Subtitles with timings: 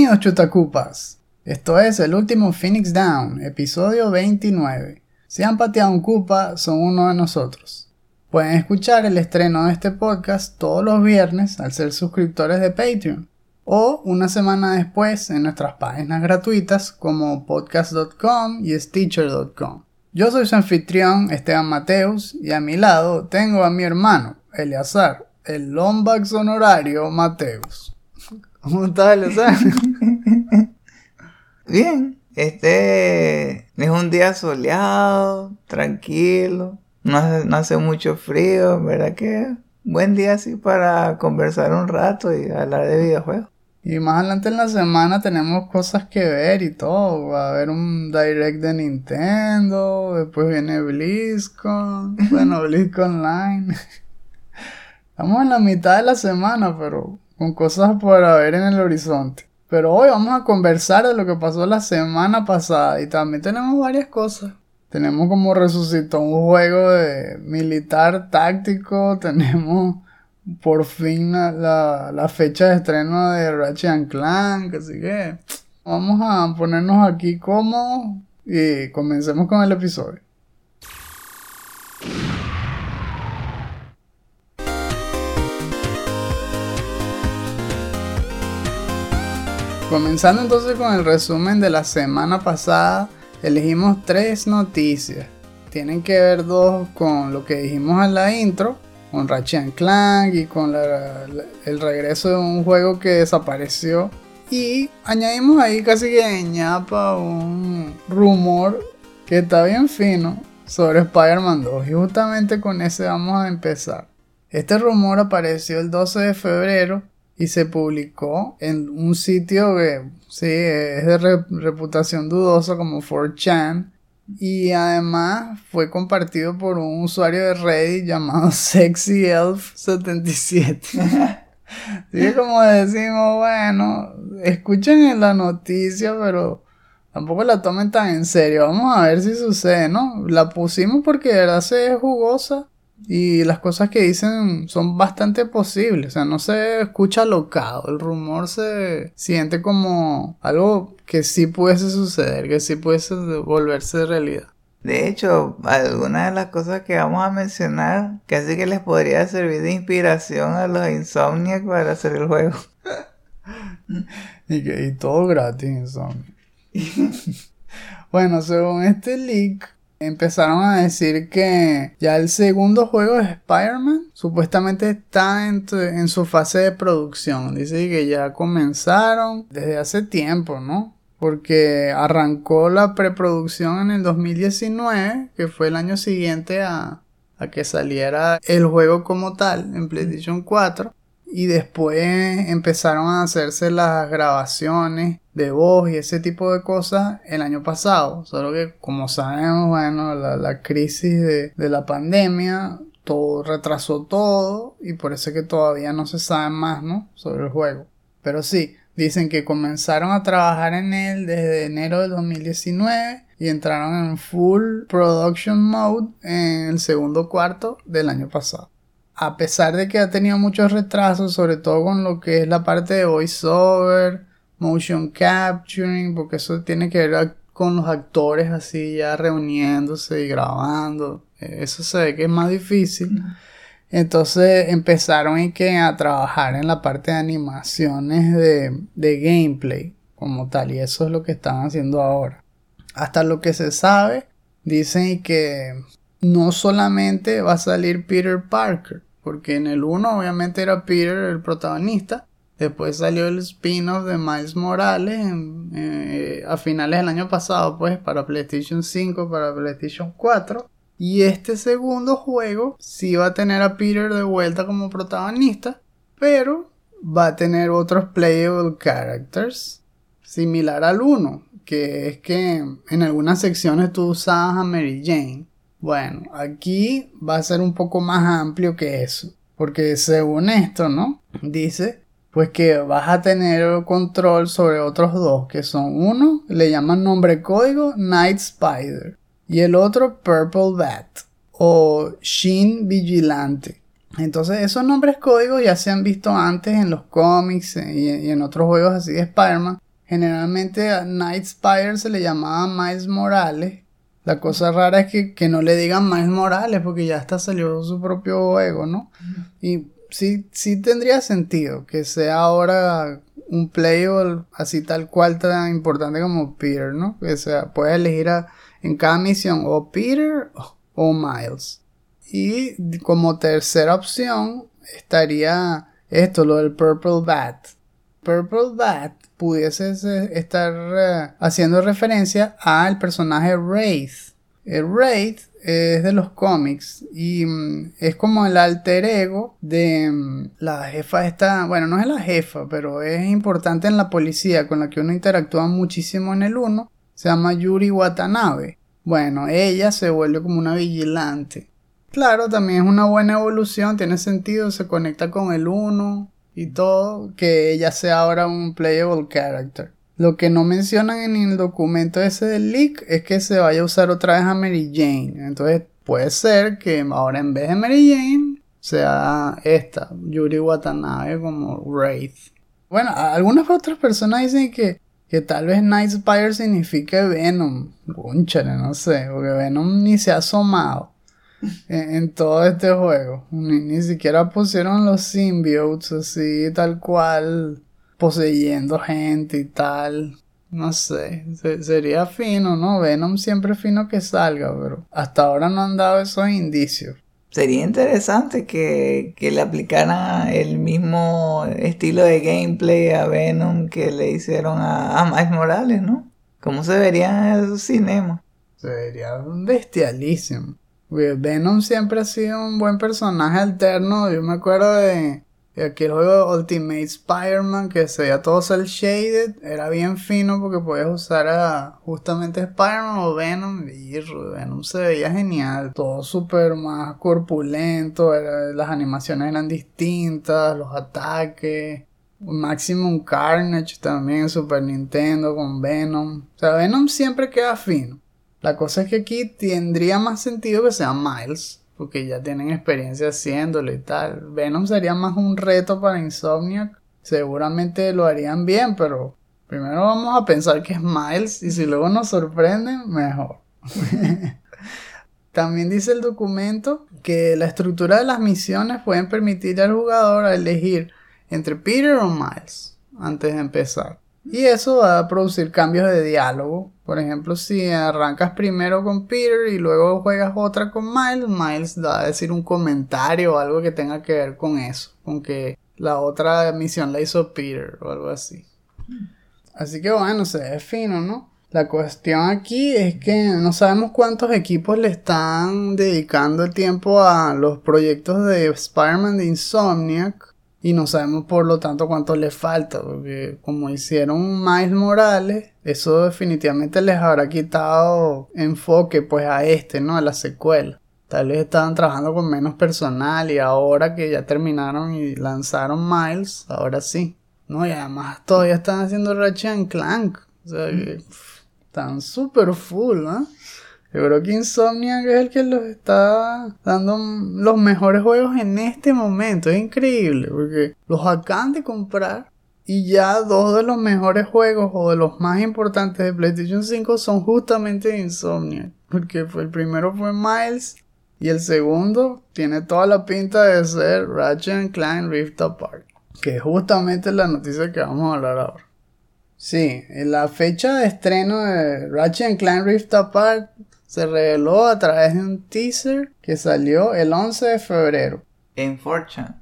[0.00, 1.18] Bienvenidos chutacupas.
[1.44, 5.02] Esto es el último Phoenix Down, episodio 29.
[5.26, 7.92] Si han pateado un cupa, son uno de nosotros.
[8.30, 13.28] Pueden escuchar el estreno de este podcast todos los viernes al ser suscriptores de Patreon
[13.64, 19.82] o una semana después en nuestras páginas gratuitas como podcast.com y stitcher.com.
[20.14, 25.28] Yo soy su anfitrión Esteban Mateus y a mi lado tengo a mi hermano Eleazar,
[25.44, 27.94] el Lombax honorario Mateus.
[28.62, 29.56] ¿Cómo estás, Eleazar?
[31.70, 39.56] Bien, este es un día soleado, tranquilo, no hace, no hace mucho frío, ¿verdad que?
[39.84, 43.50] Buen día así para conversar un rato y hablar de videojuegos.
[43.84, 47.28] Y más adelante en la semana tenemos cosas que ver y todo.
[47.28, 53.76] Va a haber un direct de Nintendo, después viene BlizzCon, bueno, BlizzCon Online.
[55.10, 59.49] Estamos en la mitad de la semana, pero con cosas para ver en el horizonte.
[59.70, 63.78] Pero hoy vamos a conversar de lo que pasó la semana pasada y también tenemos
[63.78, 64.52] varias cosas.
[64.88, 69.96] Tenemos como resucitó un juego de militar táctico, tenemos
[70.60, 75.38] por fin la, la fecha de estreno de Ratchet Clank, así que
[75.84, 80.20] vamos a ponernos aquí cómodos y comencemos con el episodio.
[89.90, 93.08] Comenzando entonces con el resumen de la semana pasada,
[93.42, 95.26] elegimos tres noticias.
[95.70, 98.78] Tienen que ver dos con lo que dijimos en la intro,
[99.10, 104.12] con Ratchet Clank y con el regreso de un juego que desapareció.
[104.48, 108.78] Y añadimos ahí casi que de ñapa un rumor
[109.26, 111.88] que está bien fino sobre Spider-Man 2.
[111.88, 114.06] Y justamente con ese vamos a empezar.
[114.50, 117.02] Este rumor apareció el 12 de febrero
[117.40, 123.90] y se publicó en un sitio que sí es de re- reputación dudosa como 4chan
[124.38, 131.40] y además fue compartido por un usuario de Reddit llamado SexyElf77.
[132.08, 134.12] Así que como decimos, bueno,
[134.42, 136.64] escuchen la noticia, pero
[137.12, 138.66] tampoco la tomen tan en serio.
[138.66, 140.24] Vamos a ver si sucede, ¿no?
[140.28, 142.66] La pusimos porque de verdad se es jugosa
[143.06, 146.08] y las cosas que dicen son bastante posibles.
[146.08, 147.84] O sea, no se escucha locado.
[147.88, 154.48] El rumor se siente como algo que sí pudiese suceder, que sí pudiese volverse realidad.
[154.82, 159.60] De hecho, algunas de las cosas que vamos a mencionar casi que les podría servir
[159.60, 162.56] de inspiración a los Insomniac para hacer el juego.
[164.48, 166.34] Y, que, y todo gratis, Insomnia.
[168.12, 169.68] bueno, según este leak,
[170.00, 176.24] empezaron a decir que ya el segundo juego de Spider-Man supuestamente está en, en su
[176.24, 177.54] fase de producción.
[177.54, 180.96] Dice que ya comenzaron desde hace tiempo, ¿no?
[181.18, 187.02] Porque arrancó la preproducción en el 2019, que fue el año siguiente a,
[187.36, 190.94] a que saliera el juego como tal en PlayStation 4.
[191.32, 197.42] Y después empezaron a hacerse las grabaciones de voz y ese tipo de cosas el
[197.42, 198.24] año pasado.
[198.24, 204.76] Solo que como sabemos, bueno, la, la crisis de, de la pandemia todo retrasó todo
[204.80, 207.08] y por eso es que todavía no se sabe más, ¿no?
[207.14, 207.86] Sobre el juego.
[208.22, 214.10] Pero sí, dicen que comenzaron a trabajar en él desde enero del 2019 y entraron
[214.10, 218.70] en full production mode en el segundo cuarto del año pasado
[219.20, 222.64] a pesar de que ha tenido muchos retrasos, sobre todo con lo que es la
[222.64, 224.24] parte de voiceover,
[224.60, 231.24] motion capturing, porque eso tiene que ver con los actores así ya reuniéndose y grabando.
[231.40, 233.22] Eh, Eso se ve que es más difícil.
[233.90, 240.48] Entonces empezaron y que a trabajar en la parte de animaciones de, de gameplay como
[240.48, 242.44] tal, y eso es lo que están haciendo ahora.
[242.94, 244.28] Hasta lo que se sabe,
[244.64, 245.82] dicen que
[246.20, 251.40] no solamente va a salir Peter Parker, porque en el 1 obviamente era Peter el
[251.40, 252.26] protagonista,
[252.66, 255.26] después salió el spin-off de Miles Morales
[255.74, 260.68] eh, a finales del año pasado, pues para PlayStation 5, para PlayStation 4.
[260.98, 265.80] Y este segundo juego sí va a tener a Peter de vuelta como protagonista,
[266.18, 266.70] pero
[267.02, 269.82] va a tener otros playable characters
[270.22, 275.46] similar al 1, que es que en algunas secciones tú usabas a Mary Jane.
[275.78, 281.22] Bueno, aquí va a ser un poco más amplio que eso, porque según esto, ¿no?
[281.40, 287.02] Dice pues que vas a tener control sobre otros dos, que son uno, le llaman
[287.02, 289.18] nombre código Night Spider,
[289.48, 291.06] y el otro Purple Bat
[291.52, 293.80] o Shin Vigilante.
[294.18, 298.66] Entonces esos nombres códigos ya se han visto antes en los cómics y, en otros
[298.66, 299.78] juegos así de Spider-Man.
[300.06, 303.80] Generalmente a Night Spider se le llamaba Miles Morales.
[304.24, 307.82] La cosa rara es que, que no le digan Miles Morales porque ya hasta salió
[307.82, 309.10] su propio juego, ¿no?
[309.60, 316.20] Y sí, sí tendría sentido que sea ahora un playable así tal cual tan importante
[316.20, 317.18] como Peter, ¿no?
[317.20, 318.28] Que sea, puedes elegir
[318.82, 320.50] en cada misión o Peter
[320.94, 321.80] o Miles.
[322.32, 327.68] Y como tercera opción estaría esto, lo del Purple Bat.
[328.22, 329.90] Purple Bat pudiese
[330.38, 334.34] estar eh, haciendo referencia al personaje Wraith.
[334.64, 340.50] El Wraith es de los cómics y mm, es como el alter ego de mm,
[340.58, 344.80] la jefa esta, bueno, no es la jefa, pero es importante en la policía con
[344.80, 348.78] la que uno interactúa muchísimo en el 1, se llama Yuri Watanabe.
[349.04, 351.70] Bueno, ella se vuelve como una vigilante.
[352.10, 357.34] Claro, también es una buena evolución, tiene sentido, se conecta con el 1 y todo,
[357.36, 359.92] que ella sea ahora un playable character.
[360.20, 363.84] Lo que no mencionan en el documento ese del leak es que se vaya a
[363.84, 365.32] usar otra vez a Mary Jane.
[365.46, 371.78] Entonces puede ser que ahora en vez de Mary Jane sea esta, Yuri Watanabe como
[371.86, 372.36] Wraith.
[372.90, 377.90] Bueno, algunas otras personas dicen que, que tal vez Night Spire signifique Venom.
[378.04, 381.14] Búnchale, no sé, porque Venom ni se ha asomado
[381.88, 383.46] en, todo este juego.
[383.50, 387.80] Ni, ni siquiera pusieron los symbiotes así, tal cual
[388.20, 390.36] poseyendo gente y tal.
[390.70, 391.46] No sé,
[391.80, 393.00] sería fino, ¿no?
[393.00, 397.16] Venom siempre es fino que salga, pero hasta ahora no han dado esos indicios.
[397.50, 404.78] Sería interesante que, le aplicaran el mismo estilo de gameplay a Venom que le hicieron
[404.78, 406.30] a, a Miles Morales, ¿no?
[406.60, 408.44] ¿Cómo se vería en el cinema?
[408.76, 410.76] Sería bestialísimo.
[411.10, 414.30] Venom siempre ha sido un buen personaje alterno.
[414.30, 415.42] Yo me acuerdo de
[415.76, 420.78] aquí el juego Ultimate Spider-Man que se veía todo cel shaded, era bien fino porque
[420.78, 428.32] podías usar justamente Spider-Man o Venom y Venom se veía genial, todo súper más corpulento,
[428.74, 432.02] las animaciones eran distintas, los ataques.
[432.42, 436.46] Maximum Carnage también Super Nintendo con Venom.
[436.56, 438.18] O sea, Venom siempre queda fino.
[438.62, 443.28] La cosa es que aquí tendría más sentido que sea Miles porque ya tienen experiencia
[443.28, 444.52] haciéndolo y tal.
[444.52, 446.98] Venom sería más un reto para Insomniac.
[447.20, 449.36] Seguramente lo harían bien, pero
[449.66, 453.58] primero vamos a pensar que es Miles y si luego nos sorprenden, mejor.
[455.52, 461.12] También dice el documento que la estructura de las misiones pueden permitir al jugador elegir
[461.50, 464.19] entre Peter o Miles antes de empezar.
[464.44, 466.92] Y eso va a producir cambios de diálogo.
[467.04, 472.20] Por ejemplo, si arrancas primero con Peter y luego juegas otra con Miles, Miles va
[472.20, 475.10] a decir un comentario o algo que tenga que ver con eso.
[475.24, 478.64] Con que la otra misión la hizo Peter o algo así.
[479.74, 481.50] Así que bueno, se ve fino, ¿no?
[481.70, 487.54] La cuestión aquí es que no sabemos cuántos equipos le están dedicando el tiempo a
[487.54, 490.49] los proyectos de Spider-Man de Insomniac
[490.82, 496.24] y no sabemos por lo tanto cuánto les falta, porque como hicieron Miles Morales, eso
[496.24, 500.16] definitivamente les habrá quitado enfoque pues a este, ¿no?
[500.16, 501.00] A la secuela.
[501.28, 506.64] Tal vez estaban trabajando con menos personal y ahora que ya terminaron y lanzaron Miles,
[506.68, 507.36] ahora sí.
[507.68, 510.38] No, y además todavía están haciendo Ratchet Clank.
[510.64, 511.22] O sea, que,
[511.82, 513.46] están súper full, ¿no?
[514.12, 519.12] Yo creo que Insomniac es el que los está dando los mejores juegos en este
[519.12, 519.70] momento.
[519.70, 522.50] Es increíble porque los acaban de comprar
[522.84, 527.18] y ya dos de los mejores juegos o de los más importantes de PlayStation 5
[527.18, 528.90] son justamente Insomniac.
[529.08, 530.96] Porque el primero fue Miles
[531.38, 536.04] y el segundo tiene toda la pinta de ser Ratchet Clank Rift Apart.
[536.42, 538.86] Que es justamente la noticia que vamos a hablar ahora.
[539.56, 543.70] Sí, la fecha de estreno de Ratchet Clank Rift Apart
[544.10, 548.42] se reveló a través de un teaser que salió el 11 de febrero.
[548.74, 549.54] En Fortune.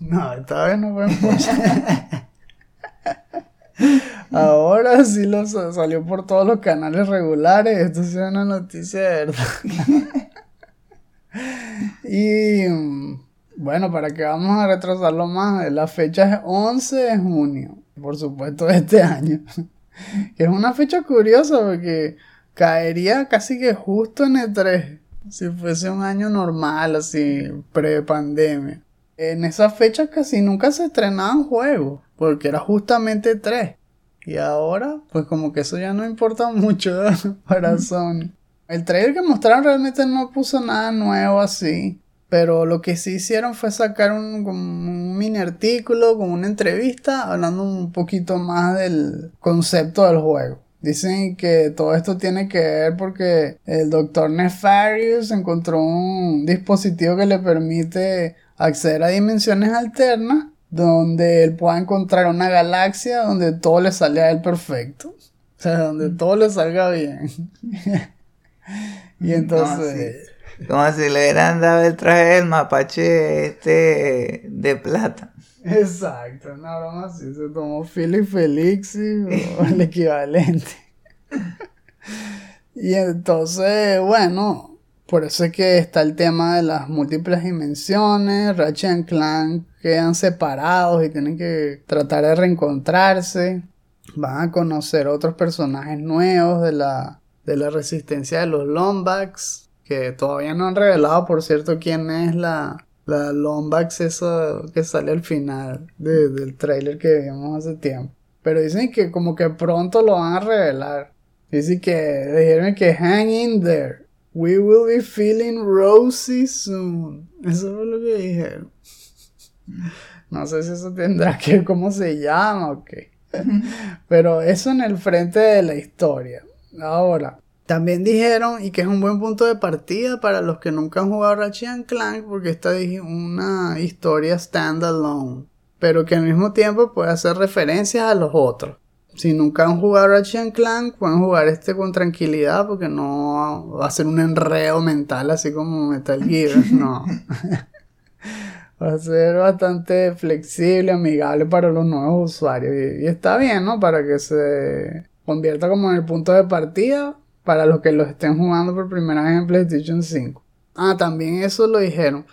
[0.00, 2.28] No, esta vez no fue en Fortune.
[4.30, 7.78] Ahora sí lo salió por todos los canales regulares.
[7.78, 9.46] Esto es una noticia de verdad.
[12.04, 13.18] y mm,
[13.56, 18.66] bueno, para que vamos a retrasarlo más, la fecha es 11 de junio, por supuesto,
[18.66, 19.40] de este año.
[20.36, 22.18] que es una fecha curiosa porque
[22.56, 24.98] caería casi que justo en el 3,
[25.30, 28.82] si fuese un año normal, así, pre-pandemia.
[29.18, 32.00] En esa fecha casi nunca se estrenaban juegos.
[32.16, 33.76] porque era justamente 3.
[34.24, 36.92] Y ahora, pues como que eso ya no importa mucho
[37.46, 38.32] para Sony.
[38.68, 42.00] El trailer que mostraron realmente no puso nada nuevo así.
[42.28, 47.62] Pero lo que sí hicieron fue sacar un, un mini artículo con una entrevista hablando
[47.62, 50.65] un poquito más del concepto del juego.
[50.86, 57.26] Dicen que todo esto tiene que ver porque el doctor Nefarious encontró un dispositivo que
[57.26, 63.90] le permite acceder a dimensiones alternas donde él pueda encontrar una galaxia donde todo le
[63.90, 65.08] sale a él perfecto.
[65.08, 67.30] O sea, donde todo le salga bien.
[69.18, 70.30] y entonces...
[70.68, 75.32] Como si, le hubieran dado el traje del mapache este de plata.
[75.66, 77.34] Exacto, una broma así.
[77.34, 80.70] Se tomó Philip Felix o el equivalente.
[82.74, 88.56] y entonces, bueno, por eso es que está el tema de las múltiples dimensiones.
[88.56, 93.62] Ratchet y Clank quedan separados y tienen que tratar de reencontrarse.
[94.14, 99.68] Van a conocer otros personajes nuevos de la, de la resistencia de los Lombax.
[99.84, 105.12] Que todavía no han revelado, por cierto, quién es la, la Lombax, esa que sale
[105.12, 108.12] al final del trailer que vimos hace tiempo.
[108.42, 111.12] Pero dicen que como que pronto lo van a revelar.
[111.50, 114.06] Dicen que dijeron que hang in there.
[114.34, 117.28] We will be feeling rosy soon.
[117.42, 118.70] Eso fue lo que dijeron.
[120.30, 123.12] No sé si eso tendrá que ver cómo se llama o qué.
[124.08, 126.44] Pero eso en el frente de la historia.
[126.80, 131.00] Ahora, también dijeron, y que es un buen punto de partida para los que nunca
[131.00, 135.44] han jugado Ratchet Clank, porque esta es una historia standalone,
[135.78, 138.76] pero que al mismo tiempo puede hacer referencias a los otros
[139.16, 143.90] si nunca han jugado Ratchet Clank, pueden jugar este con tranquilidad porque no va a
[143.90, 147.04] ser un enredo mental así como Metal Gear, no.
[148.82, 153.80] va a ser bastante flexible, amigable para los nuevos usuarios y, está bien, ¿no?
[153.80, 157.16] Para que se convierta como en el punto de partida
[157.46, 160.42] para los que lo estén jugando por primera vez en PlayStation 5.
[160.74, 162.26] Ah, también eso lo dijeron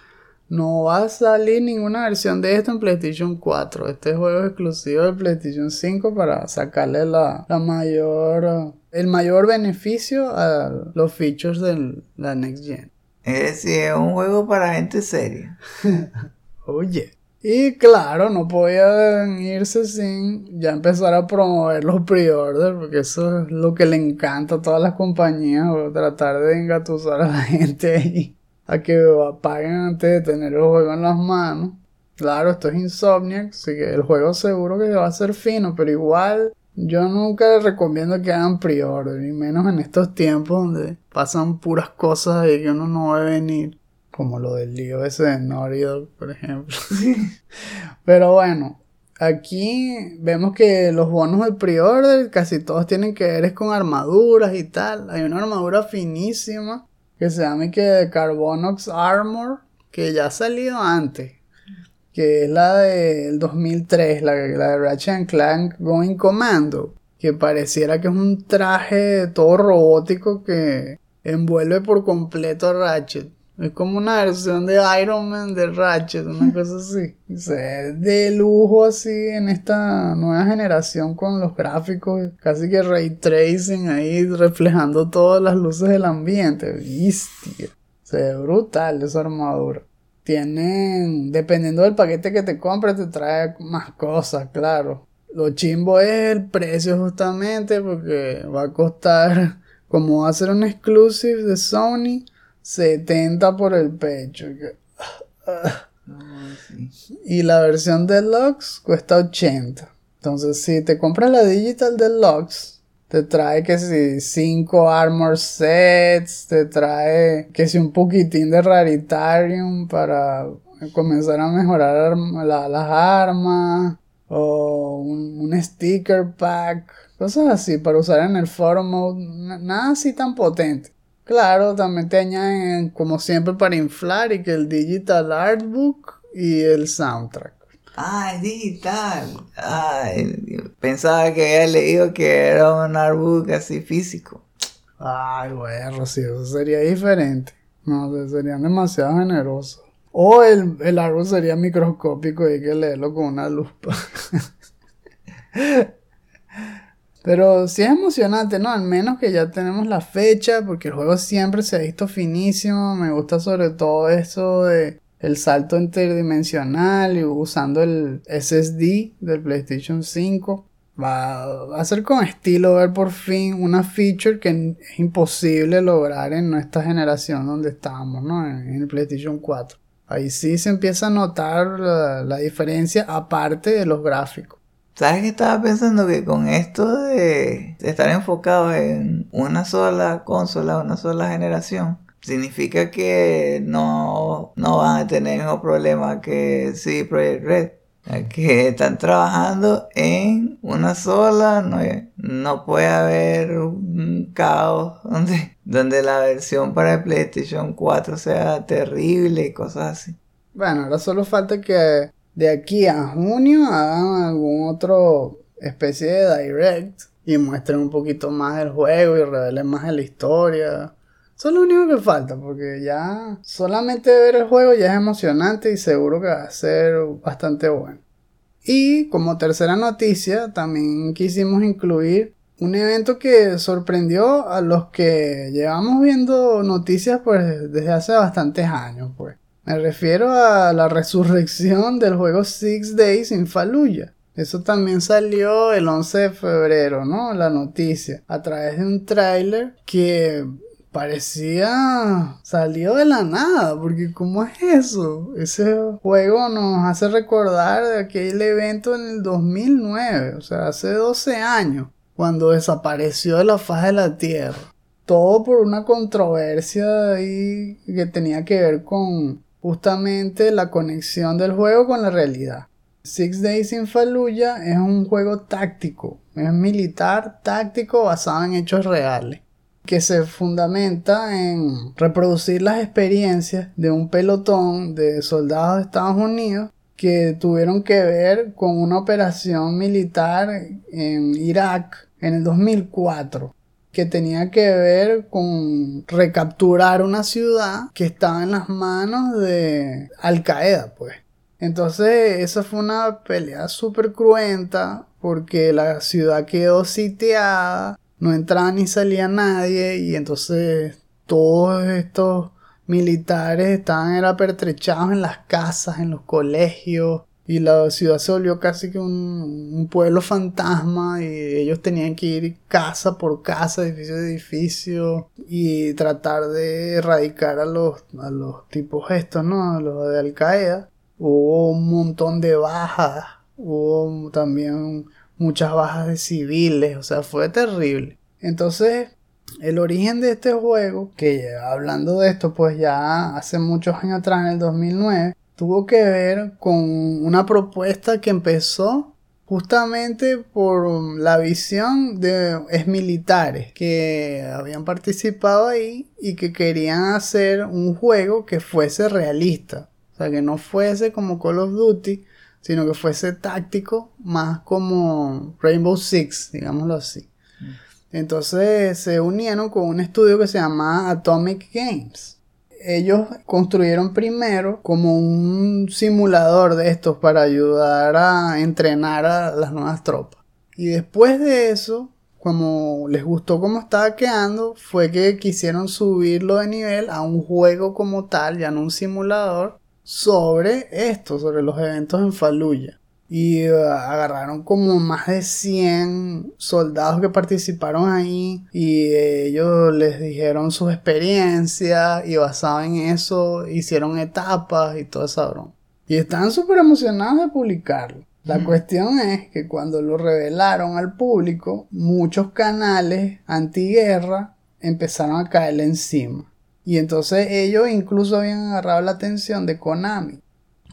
[0.53, 3.89] no va a salir ninguna versión de esto en PlayStation 4.
[3.89, 10.91] Este juego es exclusivo de PlayStation 5 para sacarle la, mayor, el mayor beneficio a
[10.93, 12.91] los features de la Next Gen.
[13.23, 15.57] Es decir, es un juego para gente seria.
[16.67, 17.13] Oye.
[17.45, 23.51] Y claro, no podían irse sin ya empezar a promover los pre-orders, porque eso es
[23.51, 28.37] lo que le encanta a todas las compañías, tratar de engatusar a la gente ahí
[28.65, 28.97] a que
[29.41, 31.71] paguen antes de tener el juego en las manos.
[32.15, 35.91] Claro, esto es Insomniac, así que el juego seguro que va a ser fino, pero
[35.91, 41.59] igual yo nunca les recomiendo que hagan pre-order, ni menos en estos tiempos donde pasan
[41.59, 43.79] puras cosas y que uno no ve venir,
[44.15, 46.75] como lo del lío ese de Naughty por ejemplo.
[48.05, 48.79] pero bueno,
[49.19, 54.65] aquí vemos que los bonos del pre-order casi todos tienen que ver con armaduras y
[54.65, 55.09] tal.
[55.09, 56.85] Hay una armadura finísima
[57.17, 61.33] que se llama que Carbonox Armor, que ya ha salido antes,
[62.13, 68.09] que es la del 2003, la, la de Ratchet Clank Going Commando, que pareciera que
[68.09, 73.31] es un traje todo robótico que envuelve por completo a Ratchet.
[73.57, 77.15] Es como una versión de Iron Man de Ratchet, una cosa así.
[77.35, 83.11] Se ve de lujo así en esta nueva generación con los gráficos, casi que ray
[83.11, 86.71] tracing ahí reflejando todas las luces del ambiente.
[86.71, 87.69] Bestia.
[88.01, 89.83] Se ve brutal esa armadura.
[90.23, 95.05] Tienen, dependiendo del paquete que te compres, te trae más cosas, claro.
[95.31, 100.63] Lo chimbo es el precio justamente porque va a costar, como va a ser un
[100.63, 102.25] exclusive de Sony,
[102.63, 104.47] 70 por el pecho.
[107.25, 109.87] Y la versión deluxe cuesta 80.
[110.15, 116.65] Entonces, si te compras la digital deluxe, te trae que si 5 armor sets, te
[116.65, 120.47] trae que si un poquitín de raritarium para
[120.93, 123.97] comenzar a mejorar las armas,
[124.29, 129.25] o un, un, sticker pack, cosas así para usar en el forum mode,
[129.61, 130.92] nada así tan potente.
[131.25, 136.87] Claro, también te añaden, como siempre, para inflar y que el digital artbook y el
[136.87, 137.53] soundtrack.
[137.95, 139.37] Ah, es digital.
[139.55, 140.35] Ay,
[140.79, 144.41] pensaba que había leído que era un artbook así físico.
[144.97, 147.53] Ay, bueno, sí, eso sería diferente.
[147.85, 149.81] No, serían demasiado generosos.
[150.11, 153.95] O el, el artbook sería microscópico y hay que leerlo con una lupa.
[157.23, 158.69] Pero sí es emocionante, ¿no?
[158.69, 162.95] Al menos que ya tenemos la fecha, porque el juego siempre se ha visto finísimo.
[162.95, 170.03] Me gusta sobre todo eso de el salto interdimensional y usando el SSD del PlayStation
[170.03, 170.67] 5.
[171.01, 176.51] Va a ser con estilo ver por fin una feature que es imposible lograr en
[176.51, 178.45] nuestra generación donde estábamos, ¿no?
[178.45, 179.79] En, el PlayStation 4.
[180.07, 184.59] Ahí sí se empieza a notar la, diferencia aparte de los gráficos.
[184.95, 186.07] ¿Sabes qué estaba pensando?
[186.07, 193.61] Que con esto de estar enfocados en una sola consola, una sola generación, significa que
[193.65, 197.69] no, no van a tener el mismo problema que sí Project Red
[198.29, 201.79] que están trabajando en una sola, no,
[202.17, 209.47] no puede haber un caos donde, donde la versión para el PlayStation 4 sea terrible
[209.47, 210.15] y cosas así.
[210.53, 217.01] Bueno, ahora solo falta que de aquí a junio hagan algún otro especie de direct
[217.25, 220.95] y muestren un poquito más del juego y revelen más de la historia.
[221.35, 225.71] Eso es lo único que falta, porque ya solamente ver el juego ya es emocionante
[225.71, 227.99] y seguro que va a ser bastante bueno.
[228.63, 236.01] Y como tercera noticia, también quisimos incluir un evento que sorprendió a los que llevamos
[236.01, 239.35] viendo noticias pues desde hace bastantes años, pues.
[239.65, 244.13] Me refiero a la resurrección del juego Six Days in Fallujah.
[244.35, 247.33] Eso también salió el 11 de febrero, ¿no?
[247.33, 248.23] La noticia.
[248.27, 250.45] A través de un tráiler que
[250.91, 255.33] parecía salió de la nada, porque ¿cómo es eso?
[255.37, 261.37] Ese juego nos hace recordar de aquel evento en el 2009, o sea, hace 12
[261.37, 264.73] años, cuando desapareció de la faz de la Tierra.
[265.05, 271.87] Todo por una controversia ahí que tenía que ver con justamente la conexión del juego
[271.87, 272.67] con la realidad.
[273.03, 279.39] Six Days in Fallujah es un juego táctico, es militar táctico basado en hechos reales
[279.85, 286.69] que se fundamenta en reproducir las experiencias de un pelotón de soldados de Estados Unidos
[286.97, 290.49] que tuvieron que ver con una operación militar
[290.91, 293.55] en Irak en el 2004
[293.93, 300.43] que tenía que ver con recapturar una ciudad que estaba en las manos de Al
[300.43, 301.13] Qaeda pues.
[301.59, 308.87] Entonces esa fue una pelea súper cruenta porque la ciudad quedó sitiada no entraba ni
[308.87, 312.51] salía nadie y entonces todos estos
[312.87, 318.59] militares estaban era pertrechados en las casas, en los colegios y la ciudad se volvió
[318.59, 324.19] casi que un, pueblo fantasma y ellos tenían que ir casa por casa, edificio a
[324.19, 329.75] edificio y tratar de erradicar a los, a los tipos estos, ¿no?
[329.75, 330.89] A los de Al Qaeda.
[331.19, 333.25] Hubo un montón de bajas,
[333.57, 335.05] hubo también
[335.37, 338.17] muchas bajas de civiles, o sea, fue terrible.
[338.39, 339.09] Entonces,
[339.61, 344.41] el origen de este juego, que hablando de esto, pues ya hace muchos años atrás,
[344.41, 349.13] en el 2009, tuvo que ver con una propuesta que empezó
[349.45, 357.65] justamente por la visión de ex militares que habían participado ahí y que querían hacer
[357.65, 359.89] un juego que fuese realista.
[360.13, 362.25] O sea, que no fuese como Call of Duty,
[362.61, 367.29] sino que fuese táctico, más como Rainbow Six, digámoslo así.
[368.11, 372.37] Entonces se unieron con un estudio que se llama Atomic Games.
[372.85, 380.03] Ellos construyeron primero como un simulador de estos para ayudar a entrenar a las nuevas
[380.03, 380.43] tropas.
[380.75, 386.67] Y después de eso, como les gustó cómo estaba quedando, fue que quisieron subirlo de
[386.67, 392.21] nivel a un juego como tal, ya no un simulador, sobre esto, sobre los eventos
[392.21, 392.99] en Fallujah.
[393.35, 400.69] Y uh, agarraron como más de 100 soldados que participaron ahí y ellos les dijeron
[400.69, 405.73] sus experiencias y basado en eso hicieron etapas y todo eso.
[406.05, 408.23] Y están súper emocionados de publicarlo.
[408.43, 415.85] La cuestión es que cuando lo revelaron al público, muchos canales antiguerra empezaron a caerle
[415.85, 416.53] encima.
[416.85, 420.42] Y entonces ellos incluso habían agarrado la atención de Konami.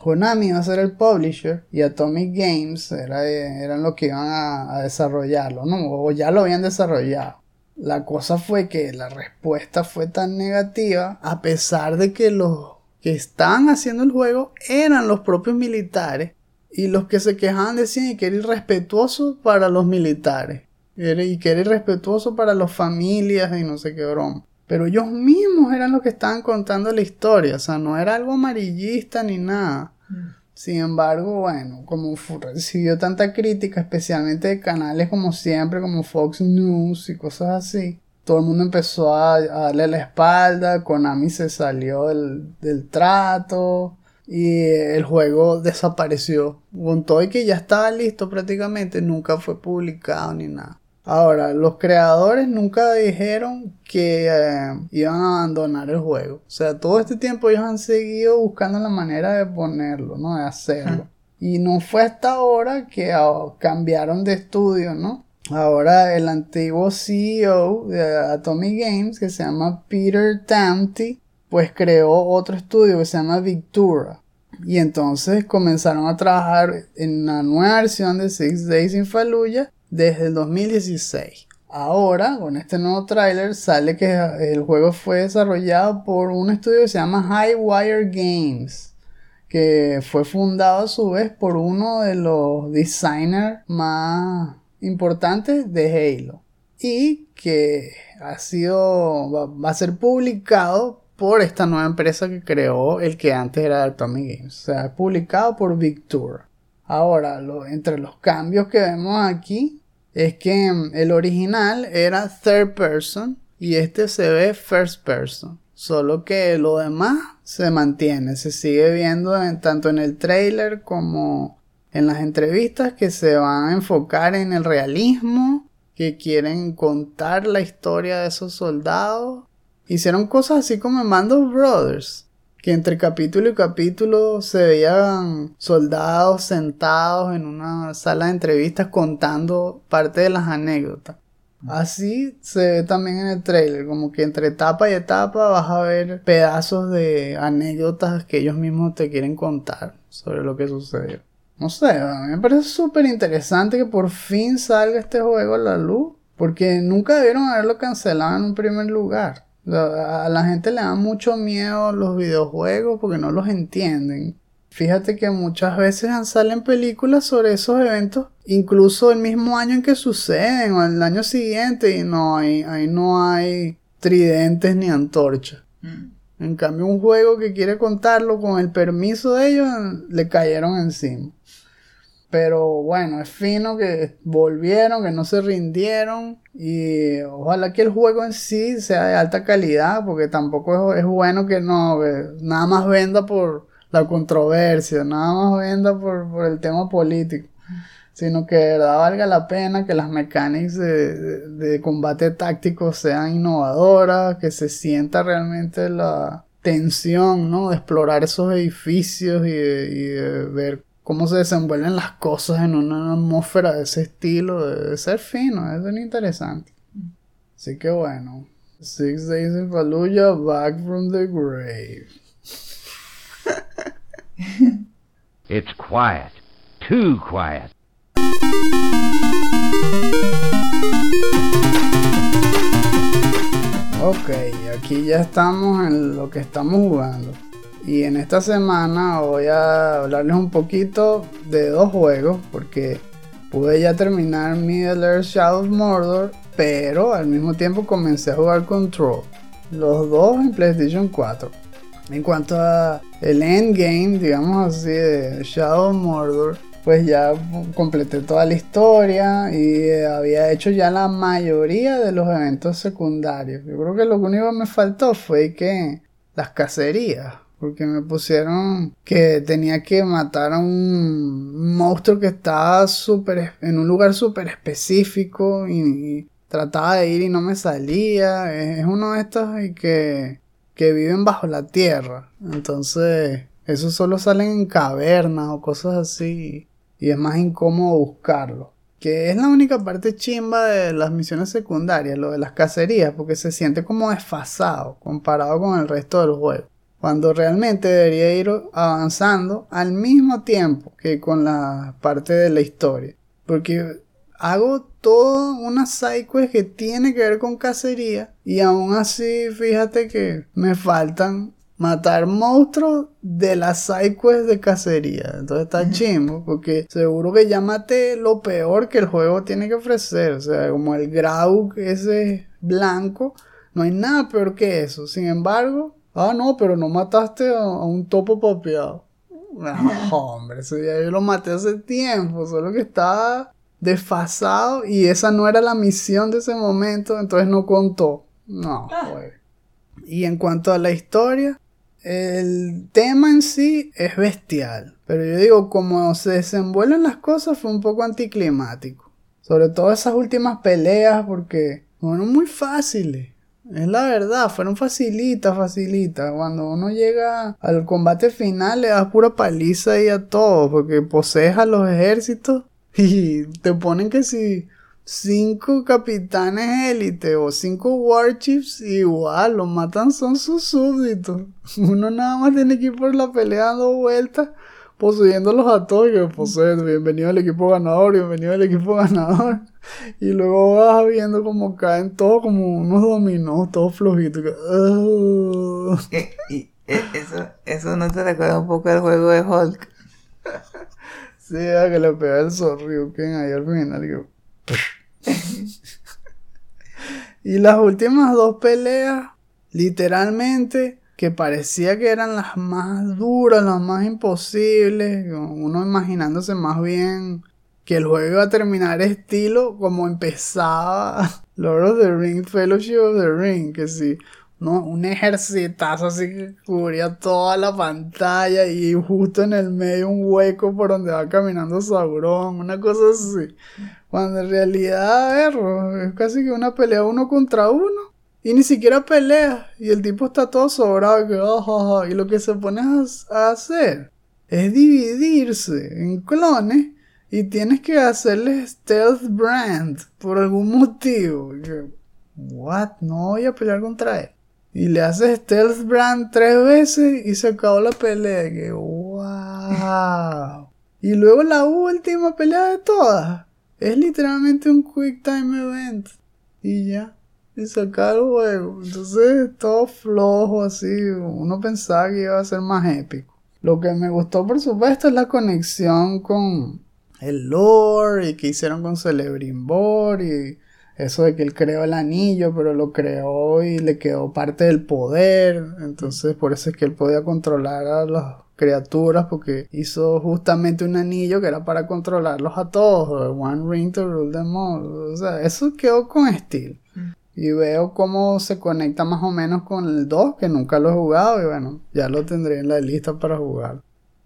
[0.01, 4.81] Konami iba a ser el publisher y Atomic Games era, eran los que iban a,
[4.83, 5.77] desarrollarlo, ¿no?
[5.91, 7.43] O ya lo habían desarrollado.
[7.77, 13.13] La cosa fue que la respuesta fue tan negativa a pesar de que los que
[13.13, 16.33] estaban haciendo el juego eran los propios militares
[16.73, 20.63] y los que se quejaban decían que era irrespetuoso para los militares
[20.97, 24.47] y que era irrespetuoso para las familias y no sé qué broma.
[24.71, 28.35] Pero ellos mismos eran los que estaban contando la historia, o sea, no era algo
[28.35, 29.95] amarillista ni nada.
[30.09, 30.29] Mm.
[30.55, 37.11] Sin embargo, bueno, como recibió tanta crítica, especialmente de canales como siempre, como Fox News
[37.11, 42.55] y cosas así, todo el mundo empezó a, darle la espalda, Konami se salió del,
[42.61, 43.97] del trato,
[44.29, 46.63] y el juego desapareció.
[46.73, 50.80] Con todo y que ya estaba listo prácticamente, nunca fue publicado ni nada.
[51.05, 56.37] Ahora, los creadores nunca dijeron que eh, iban a abandonar el juego.
[56.37, 60.37] O sea, todo este tiempo ellos han seguido buscando la manera de ponerlo, ¿no?
[60.37, 61.09] De hacerlo.
[61.39, 65.25] Y no fue hasta ahora que ah, cambiaron de estudio, ¿no?
[65.51, 72.57] Ahora el antiguo CEO de Atomic Games, que se llama Peter Tamty, pues creó otro
[72.57, 74.21] estudio que se llama Victura.
[74.65, 80.27] Y entonces comenzaron a trabajar en una nueva versión de Six Days in Fallujah desde
[80.27, 81.47] el 2016.
[81.69, 86.89] Ahora, con este nuevo tráiler, sale que el juego fue desarrollado por un estudio que
[86.89, 88.95] se llama Highwire Games,
[89.49, 96.43] que fue fundado a su vez por uno de los designers más importantes de Halo
[96.81, 103.17] y que ha sido va, a ser publicado por esta nueva empresa que creó el
[103.17, 106.47] que antes era Atomic Games, o sea, publicado por Victor.
[106.85, 109.80] Ahora, entre los cambios que vemos aquí
[110.15, 115.59] es que mm, el original era third person y este se ve first person.
[115.75, 121.59] Solo que lo demás se mantiene, se sigue viendo tanto en el trailer como
[121.93, 127.61] en las entrevistas que se van a enfocar en el realismo, que quieren contar la
[127.61, 129.45] historia de esos soldados.
[129.87, 132.27] Hicieron cosas así como en Mando Brothers,
[132.63, 139.83] que entre capítulo y capítulo se veían soldados sentados en una sala de entrevistas contando
[139.89, 141.17] parte de las anécdotas.
[141.69, 145.83] Así se ve también en el trailer, como que entre etapa y etapa vas a
[145.83, 151.21] ver pedazos de anécdotas que ellos mismos te quieren contar sobre lo que sucedió.
[151.59, 155.59] No sé, a mí me parece súper interesante que por fin salga este juego a
[155.59, 159.50] la luz, porque nunca debieron haberlo cancelado en un primer lugar.
[159.73, 164.37] A la gente le da mucho miedo los videojuegos porque no los entienden.
[164.71, 169.97] Fíjate que muchas veces salen películas sobre esos eventos, incluso el mismo año en que
[169.97, 175.63] suceden o el año siguiente, y no hay, ahí no hay tridentes ni antorchas.
[175.83, 176.45] Mm.
[176.45, 179.69] En cambio, un juego que quiere contarlo con el permiso de ellos,
[180.09, 181.31] le cayeron encima.
[182.31, 186.39] Pero bueno, es fino que volvieron, que no se rindieron.
[186.55, 191.47] Y ojalá que el juego en sí sea de alta calidad, porque tampoco es, bueno
[191.47, 191.99] que no,
[192.41, 197.49] nada más venda por la controversia, nada más venda por, el tema político.
[198.13, 204.37] Sino que de verdad valga la pena que las mecánicas de, combate táctico sean innovadoras,
[204.37, 207.71] que se sienta realmente la tensión, ¿no?
[207.71, 213.73] De explorar esos edificios y de ver cómo se desenvuelven las cosas en una atmósfera
[213.73, 216.73] de ese estilo, de, ser fino, es bien interesante.
[217.57, 218.47] Así que bueno,
[218.79, 222.07] Six Days in Fallujah, Back from the Grave.
[225.49, 226.31] It's quiet,
[226.79, 227.73] too quiet.
[234.01, 234.31] Ok,
[234.79, 237.50] aquí ya estamos en lo que estamos jugando.
[237.91, 243.01] Y en esta semana voy a hablarles un poquito de dos juegos porque
[243.51, 248.65] pude ya terminar Middle Earth Shadow of Mordor, pero al mismo tiempo comencé a jugar
[248.65, 249.23] Control.
[249.73, 251.51] Los dos en PlayStation 4.
[252.11, 257.33] En cuanto a el endgame, digamos así, de Shadow of Mordor, pues ya
[257.75, 263.65] completé toda la historia y había hecho ya la mayoría de los eventos secundarios.
[263.65, 266.03] Yo creo que lo único que me faltó fue que
[266.37, 272.87] las cacerías porque me pusieron que tenía que matar a un monstruo que estaba
[273.61, 278.53] en un lugar súper específico y, trataba de ir y no me salía.
[278.53, 280.41] Es uno de estos que,
[280.75, 282.31] que viven bajo la tierra.
[282.43, 286.67] Entonces, esos solo salen en cavernas o cosas así.
[286.99, 288.73] Y es más incómodo buscarlo.
[288.99, 293.37] Que es la única parte chimba de las misiones secundarias, lo de las cacerías, porque
[293.37, 296.67] se siente como desfasado comparado con el resto del juego
[297.01, 303.17] cuando realmente debería ir avanzando al mismo tiempo que con la parte de la historia.
[303.47, 304.03] Porque
[304.39, 310.47] hago toda una sidequest que tiene que ver con cacería y aún así fíjate que
[310.55, 315.37] me faltan matar monstruos de la sidequest de cacería.
[315.39, 319.75] Entonces está chimbo porque seguro que ya maté lo peor que el juego tiene que
[319.75, 320.33] ofrecer.
[320.33, 323.35] O sea, como el Graug ese blanco.
[323.73, 325.07] No hay nada peor que eso.
[325.07, 329.05] Sin embargo, Ah, no, pero no mataste a, un topo papeado.
[329.53, 335.31] No, hombre, eso ya yo lo maté hace tiempo, solo que estaba desfasado y esa
[335.31, 338.25] no era la misión de ese momento, entonces no contó.
[338.47, 339.15] No, ah.
[340.07, 341.61] Y en cuanto a la historia,
[342.03, 344.97] el tema en sí es bestial.
[345.07, 349.11] Pero yo digo, como se desenvuelven las cosas fue un poco anticlimático.
[349.43, 353.30] Sobre todo esas últimas peleas porque fueron muy fáciles.
[353.75, 356.33] Es la verdad, fueron facilitas, facilitas.
[356.33, 361.57] Cuando uno llega al combate final le das pura paliza ahí a todos porque posees
[361.57, 362.65] a los ejércitos
[362.97, 364.69] y te ponen que si
[365.05, 371.43] cinco capitanes élite o cinco warships, igual, los matan son sus súbditos.
[371.77, 374.51] Uno nada más tiene que ir por la pelea dando vueltas,
[375.01, 376.11] poseyéndolos a todos.
[376.11, 379.61] Que posee, bienvenido al equipo ganador, bienvenido al equipo ganador.
[380.21, 384.45] Y luego vas viendo como caen todos como unos dominós, todos flojitos.
[386.13, 389.89] Eh, y, eh, eso, eso no te recuerda un poco al juego de Hulk.
[391.39, 394.01] sí, a que le pega el Sorryuken ahí al final.
[394.03, 395.33] Que...
[397.45, 399.31] y las últimas dos peleas,
[399.73, 407.43] literalmente, que parecía que eran las más duras, las más imposibles, uno imaginándose más bien
[407.85, 413.21] que el juego iba a terminar estilo como empezaba Lord of the Ring, Fellowship of
[413.21, 414.17] the Ring, que sí,
[414.61, 414.83] ¿no?
[414.83, 420.75] Un ejercitazo así que cubría toda la pantalla y justo en el medio un hueco
[420.75, 423.55] por donde va caminando Sauron, una cosa así.
[424.09, 425.49] Cuando en realidad,
[426.03, 428.10] es casi que una pelea uno contra uno.
[428.43, 429.71] Y ni siquiera pelea.
[429.79, 431.27] Y el tipo está todo sobrado.
[431.27, 431.35] Que,
[432.11, 434.11] y lo que se pone a, hacer
[434.49, 436.95] es dividirse en clones.
[437.31, 441.53] Y tienes que hacerle stealth brand por algún motivo.
[442.37, 442.93] what?
[443.01, 444.31] No voy a pelear contra él.
[444.73, 448.51] Y le haces stealth brand tres veces y se acabó la pelea.
[448.51, 449.21] Que, wow.
[451.01, 453.47] y luego la última pelea de todas
[453.79, 456.09] es literalmente un quick time event.
[456.63, 457.17] Y ya.
[457.61, 458.81] Y sacar el juego.
[458.83, 460.87] Entonces, todo flojo así.
[460.87, 463.37] Uno pensaba que iba a ser más épico.
[463.61, 466.81] Lo que me gustó, por supuesto, es la conexión con
[467.21, 470.59] el lore y que hicieron con Celebrimbor y
[470.97, 474.87] eso de que él creó el anillo, pero lo creó y le quedó parte del
[474.87, 475.63] poder.
[475.83, 478.25] Entonces, por eso es que él podía controlar a los
[478.57, 483.37] criaturas porque hizo justamente un anillo que era para controlarlos a todos.
[483.39, 485.13] One ring to rule them all.
[485.13, 486.77] O sea, eso quedó con estilo.
[487.43, 490.93] Y veo cómo se conecta más o menos con el 2, que nunca lo he
[490.93, 493.81] jugado y bueno, ya lo tendré en la lista para jugar.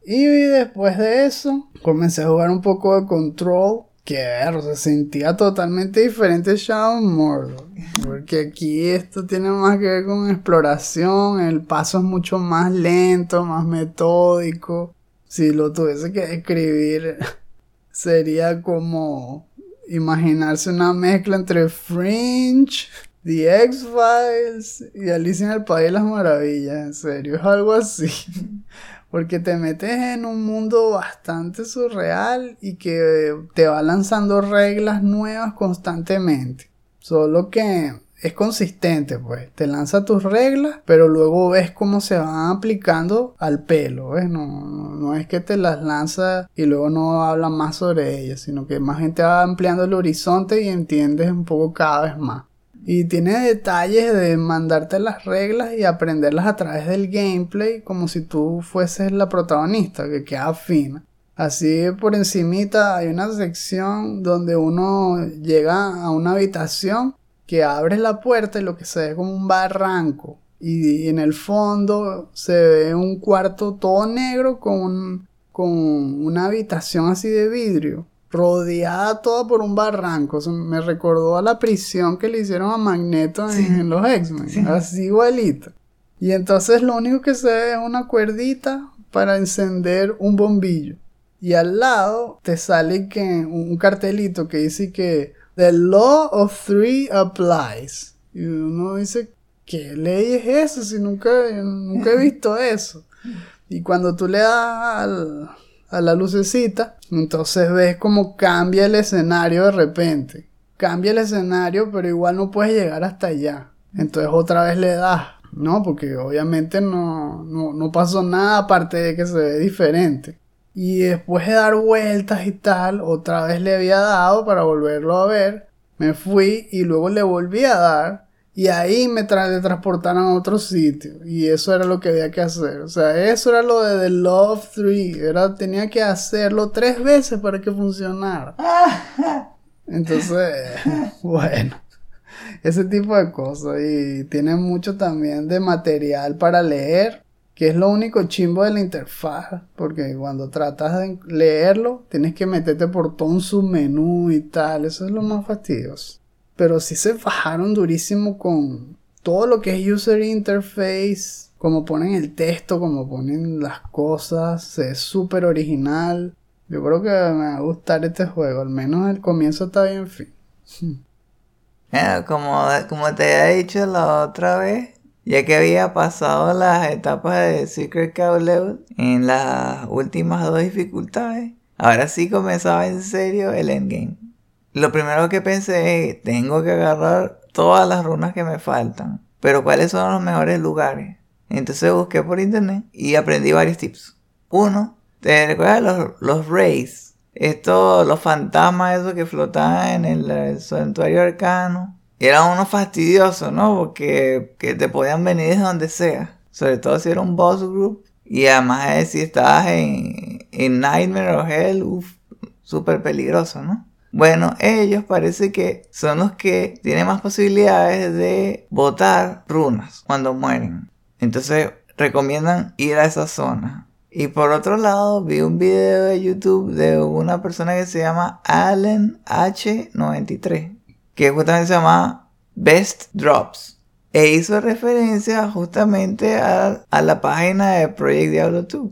[0.05, 5.37] Y después de eso, comencé a jugar un poco de Control que ver, se sentía
[5.37, 7.69] totalmente diferente Shadow Mordor.
[8.05, 13.45] Porque aquí esto tiene más que ver con exploración, el paso es mucho más lento,
[13.45, 14.93] más metódico.
[15.29, 17.19] Si lo tuviese que describir,
[17.93, 19.47] sería como
[19.89, 22.89] imaginarse una mezcla entre Fringe,
[23.25, 28.11] The X-Files y Alicia en el País de las Maravillas, en serio, es algo así.
[29.11, 35.55] Porque te metes en un mundo bastante surreal y que te va lanzando reglas nuevas
[35.55, 36.69] constantemente.
[36.99, 37.95] Solo que
[38.25, 39.53] es consistente, pues.
[39.55, 44.19] Te lanza tus reglas, pero luego ves cómo se van aplicando al pelo.
[44.23, 48.67] No, no, es que te las lanza y luego no habla más sobre ellas, sino
[48.67, 52.45] que más gente va ampliando el horizonte y entiendes un poco cada vez más.
[52.87, 58.23] Y tiene detalles de mandarte las reglas y aprenderlas a través del gameplay como si
[58.23, 61.05] tú fueses la protagonista, que queda fina.
[61.37, 68.21] Así por encimita hay una sección donde uno llega a una habitación que abre la
[68.21, 70.39] puerta y lo que se ve como un barranco.
[70.61, 75.71] Y en el fondo se ve un cuarto todo negro con, con
[76.25, 80.41] una habitación así de vidrio rodeada toda por un barranco.
[80.51, 84.67] me recordó a la prisión que le hicieron a Magneto en, los X-Men.
[84.69, 85.71] Así igualito.
[86.19, 90.97] Y entonces lo único que se ve es una cuerdita para encender un bombillo.
[91.41, 97.09] Y al lado te sale que un cartelito que dice que The Law of Three
[97.13, 98.15] applies.
[98.33, 99.33] Y uno dice,
[99.65, 100.83] ¿qué ley es eso?
[100.83, 101.31] Si nunca,
[101.63, 103.05] nunca he visto eso.
[103.69, 105.09] Y cuando tú le das
[105.89, 110.49] a la lucecita, entonces ves como cambia el escenario de repente.
[110.77, 113.71] Cambia el escenario, pero igual no puedes llegar hasta allá.
[113.97, 115.83] Entonces otra vez le das, ¿no?
[115.85, 120.39] Porque obviamente no, no, no pasó nada aparte de que se ve diferente.
[120.75, 125.27] Y después de dar vueltas y tal, otra vez le había dado para volverlo a
[125.27, 125.69] ver.
[125.99, 128.25] Me fui y luego le volví a dar
[128.57, 131.25] y ahí me transportaron a otro sitio.
[131.25, 132.83] Y eso era lo que había que hacer.
[132.83, 135.17] O sea, eso era lo de The Love 3.
[135.17, 138.55] Era, tenía que hacerlo tres veces para que funcionara.
[139.89, 140.81] Entonces,
[141.23, 141.81] bueno.
[142.63, 143.81] Ese tipo de cosas.
[143.81, 147.24] Y tiene mucho también de material para leer.
[147.55, 149.63] Que es lo único chimbo de la interfaz.
[149.77, 154.85] Porque cuando tratas de leerlo, tienes que meterte por todo un submenú y tal.
[154.85, 156.19] Eso es lo más fastidioso.
[156.57, 161.51] Pero sí se fajaron durísimo con todo lo que es user interface.
[161.59, 164.79] Como ponen el texto, como ponen las cosas.
[164.79, 166.35] Es súper original.
[166.69, 168.63] Yo creo que me va a gustar este juego.
[168.63, 170.33] Al menos el comienzo está bien fin.
[171.91, 174.94] Bueno, como, como te había dicho la otra vez,
[175.25, 181.53] ya que había pasado las etapas de Secret Cow Level en las últimas dos dificultades,
[181.79, 184.17] ahora sí comenzaba en serio el endgame.
[184.73, 189.63] Lo primero que pensé es, tengo que agarrar todas las runas que me faltan, pero
[189.63, 191.17] ¿cuáles son los mejores lugares?
[191.49, 194.17] Entonces busqué por internet y aprendí varios tips.
[194.51, 197.15] Uno, ¿te recuerdas los, los rays?
[197.35, 201.99] Estos, los fantasmas esos que flotaban en el, santuario arcano.
[202.27, 203.77] Eran unos fastidiosos, ¿no?
[203.77, 206.39] Porque que te podían venir de donde sea.
[206.51, 208.05] Sobre todo si era un boss group.
[208.25, 212.15] Y además si estabas en, en Nightmare o Hell, uff,
[212.63, 213.87] súper peligroso, ¿no?
[214.13, 220.89] Bueno, ellos parece que son los que tienen más posibilidades de botar runas cuando mueren.
[221.19, 223.89] Entonces recomiendan ir a esa zona.
[224.11, 228.41] Y por otro lado, vi un video de YouTube de una persona que se llama
[228.45, 230.74] Allen H93,
[231.15, 233.81] que justamente se llama Best Drops.
[234.13, 238.91] E hizo referencia justamente a, la página de Project Diablo 2.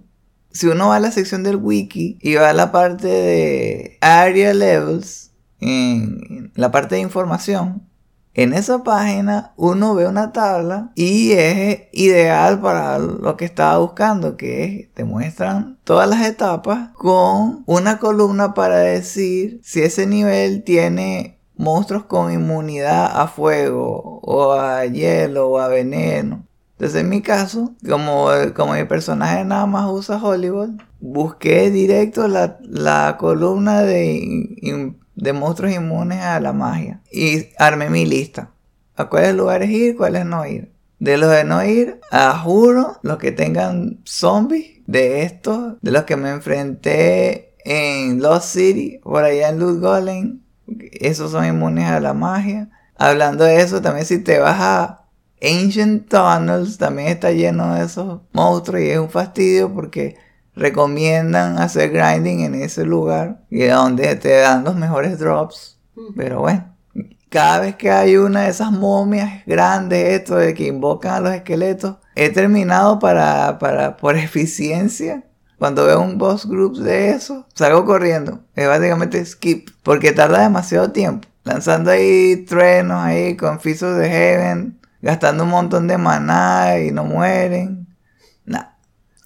[0.51, 4.53] Si uno va a la sección del wiki y va a la parte de Area
[4.53, 5.31] Levels,
[5.61, 7.87] en la parte de información,
[8.35, 14.37] en esa página uno ve una tabla y es ideal para lo que estaba buscando,
[14.37, 20.65] que es, te muestran todas las etapas con una columna para decir si ese nivel
[20.65, 26.45] tiene monstruos con inmunidad a fuego o a hielo o a veneno.
[26.73, 30.71] Entonces en mi caso, como, como mi personaje nada más usa Hollywood,
[31.01, 37.01] busqué directo la, la columna de de monstruos inmunes a la magia.
[37.11, 38.51] Y armé mi lista.
[38.97, 40.73] A cuáles lugares ir, cuáles no ir.
[40.99, 46.05] De los de no ir, a juro, los que tengan zombies, de estos, de los
[46.05, 50.42] que me enfrenté en Lost City, por allá en Loot Golem,
[50.93, 52.71] esos son inmunes a la magia.
[52.97, 55.07] Hablando de eso, también si te vas a
[55.43, 60.17] Ancient Tunnels, también está lleno de esos monstruos y es un fastidio porque
[60.55, 65.79] recomiendan hacer grinding en ese lugar y donde te dan los mejores drops.
[66.17, 66.73] Pero bueno,
[67.29, 71.33] cada vez que hay una de esas momias grandes, esto de que invocan a los
[71.33, 75.25] esqueletos, he terminado para, para por eficiencia.
[75.63, 78.41] Cuando veo un boss group de eso, salgo corriendo.
[78.57, 79.71] Es básicamente skip.
[79.85, 81.29] Porque tarda demasiado tiempo.
[81.45, 84.81] Lanzando ahí truenos ahí con Fisos de Heaven.
[85.03, 87.87] Gastando un montón de maná y no mueren.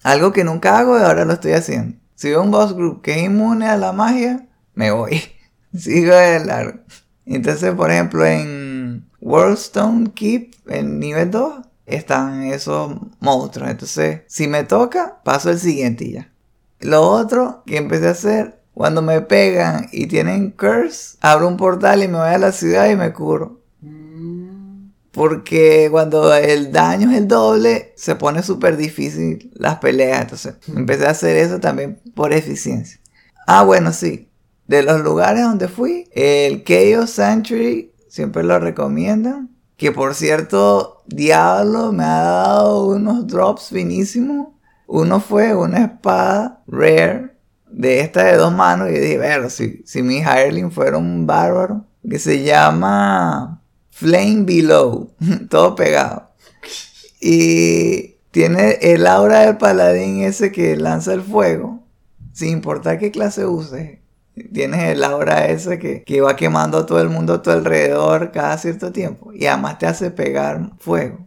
[0.03, 1.97] Algo que nunca hago y ahora lo estoy haciendo.
[2.13, 5.19] Si veo un boss group que es inmune a la magia, me voy.
[5.75, 6.81] Sigo de largo.
[7.25, 13.71] Entonces, por ejemplo, en Worldstone Keep, en nivel 2, están esos monstruos.
[13.71, 16.31] Entonces, si me toca, paso el siguiente y ya.
[16.79, 22.03] Lo otro que empecé a hacer, cuando me pegan y tienen curse, abro un portal
[22.03, 23.61] y me voy a la ciudad y me curo.
[25.11, 30.21] Porque cuando el daño es el doble, se pone súper difícil las peleas.
[30.21, 32.99] Entonces, empecé a hacer eso también por eficiencia.
[33.47, 34.29] Ah, bueno, sí.
[34.67, 39.56] De los lugares donde fui, el Chaos Sanctuary siempre lo recomiendan.
[39.77, 44.47] Que por cierto, Diablo me ha dado unos drops finísimos.
[44.87, 47.37] Uno fue una espada rare
[47.69, 48.89] de esta de dos manos.
[48.89, 53.61] Y dije, ver, si, si mi Hireling fuera un bárbaro, que se llama
[53.91, 55.11] Flame Below,
[55.49, 56.31] todo pegado.
[57.21, 61.83] Y tiene el aura del paladín ese que lanza el fuego,
[62.33, 64.01] sin importar qué clase use.
[64.53, 68.31] Tienes el aura ese que, que va quemando a todo el mundo a tu alrededor
[68.31, 69.31] cada cierto tiempo.
[69.33, 71.25] Y además te hace pegar fuego.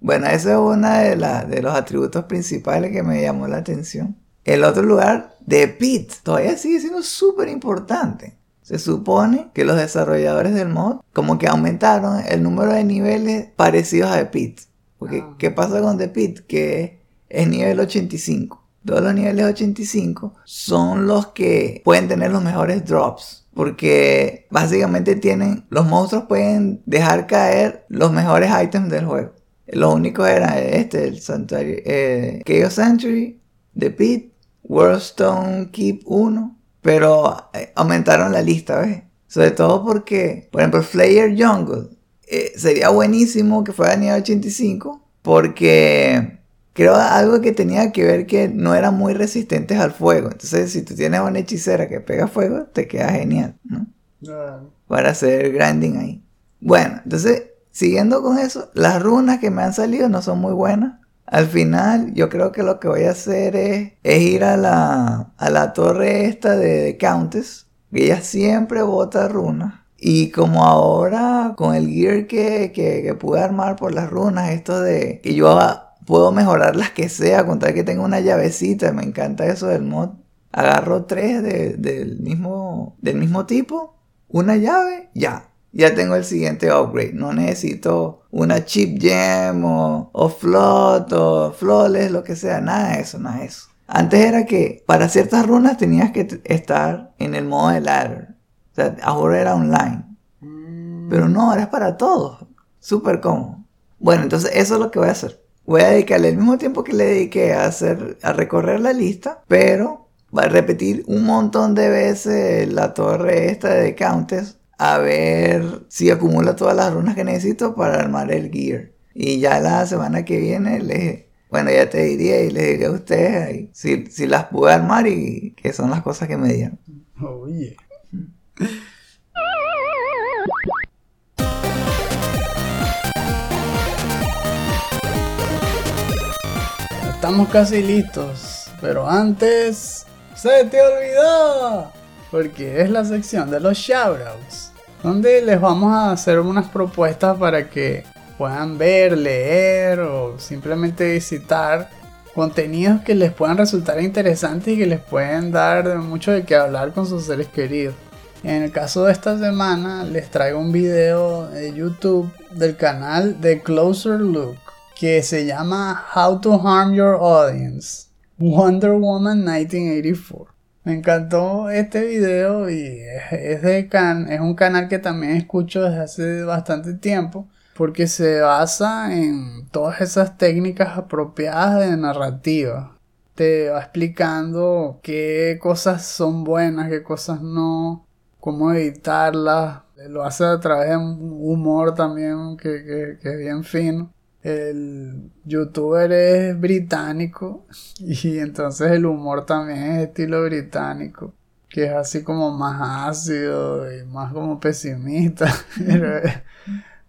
[0.00, 1.16] Bueno, ese es uno de,
[1.48, 4.16] de los atributos principales que me llamó la atención.
[4.44, 8.36] El otro lugar, de Pit, todavía sigue siendo súper importante.
[8.62, 14.10] Se supone que los desarrolladores del mod como que aumentaron el número de niveles parecidos
[14.10, 14.60] a The Pit.
[14.98, 15.34] Porque, ah.
[15.38, 16.40] ¿qué pasa con The Pit?
[16.46, 18.63] Que es nivel 85.
[18.84, 23.46] Todos los niveles 85 son los que pueden tener los mejores drops.
[23.54, 29.32] Porque básicamente tienen, los monstruos pueden dejar caer los mejores items del juego.
[29.68, 33.40] Lo único era este, el Santuario, eh, Sanctuary,
[33.78, 34.32] The Pit,
[34.64, 39.04] Worldstone Keep 1 pero eh, aumentaron la lista, ¿ves?
[39.26, 41.88] Sobre todo porque, por ejemplo, Flayer Jungle
[42.28, 46.40] eh, sería buenísimo que fuera a nivel 85 porque
[46.74, 50.28] creo algo que tenía que ver que no eran muy resistentes al fuego.
[50.30, 53.86] Entonces, si tú tienes una hechicera que pega fuego, te queda genial, ¿no?
[54.86, 56.24] Para hacer grinding ahí.
[56.60, 61.00] Bueno, entonces, siguiendo con eso, las runas que me han salido no son muy buenas.
[61.26, 65.50] Al final, yo creo que lo que voy a hacer es, ir a la, a
[65.50, 69.74] la torre esta de, de Countess, que ella siempre bota runas.
[69.96, 74.80] Y como ahora, con el gear que, que, que pude armar por las runas, esto
[74.80, 75.58] de que yo
[76.04, 78.92] puedo mejorar las que sea, con tal que tenga una llavecita.
[78.92, 80.10] Me encanta eso del mod.
[80.52, 83.96] Agarro tres del, mismo, del mismo tipo,
[84.28, 85.50] una llave, ya.
[85.72, 87.14] Ya tengo el siguiente upgrade.
[87.14, 92.60] No necesito una chip gem o, o float o flawless, lo que sea.
[92.60, 93.68] Nada de eso, nada de eso.
[93.88, 98.36] Antes era que para ciertas runas tenías que estar en el modo de ladder.
[98.70, 100.04] O sea, ahora era online.
[100.40, 101.08] Mm.
[101.08, 102.46] Pero no, ahora es para todos.
[102.78, 103.64] Súper cómodo.
[103.98, 106.84] Bueno, entonces eso es lo que voy a hacer voy a dedicarle el mismo tiempo
[106.84, 111.74] que le dediqué a hacer, a recorrer la lista, pero va a repetir un montón
[111.74, 117.24] de veces la torre esta de Countess a ver si acumula todas las runas que
[117.24, 118.90] necesito para armar el gear.
[119.14, 122.92] Y ya la semana que viene les, bueno, ya te diría y les diría a
[122.92, 126.78] ustedes si, si las pude armar y qué son las cosas que me dieron.
[127.20, 127.76] Oye.
[137.24, 140.04] Estamos casi listos, pero antes
[140.34, 141.90] se te olvidó,
[142.30, 144.72] porque es la sección de los shoutouts,
[145.02, 148.04] donde les vamos a hacer unas propuestas para que
[148.36, 151.88] puedan ver, leer o simplemente visitar
[152.34, 156.92] contenidos que les puedan resultar interesantes y que les pueden dar mucho de qué hablar
[156.92, 157.94] con sus seres queridos.
[158.42, 163.62] En el caso de esta semana les traigo un video de YouTube del canal de
[163.62, 164.63] Closer Look
[164.94, 170.54] que se llama How to Harm Your Audience, Wonder Woman 1984.
[170.84, 176.00] Me encantó este video y es, de can, es un canal que también escucho desde
[176.00, 182.96] hace bastante tiempo porque se basa en todas esas técnicas apropiadas de narrativa.
[183.34, 188.06] Te va explicando qué cosas son buenas, qué cosas no,
[188.38, 189.82] cómo evitarlas.
[190.08, 194.13] Lo hace a través de un humor también que es bien fino
[194.44, 197.66] el youtuber es británico
[197.98, 201.34] y entonces el humor también es estilo británico,
[201.68, 206.20] que es así como más ácido y más como pesimista, pero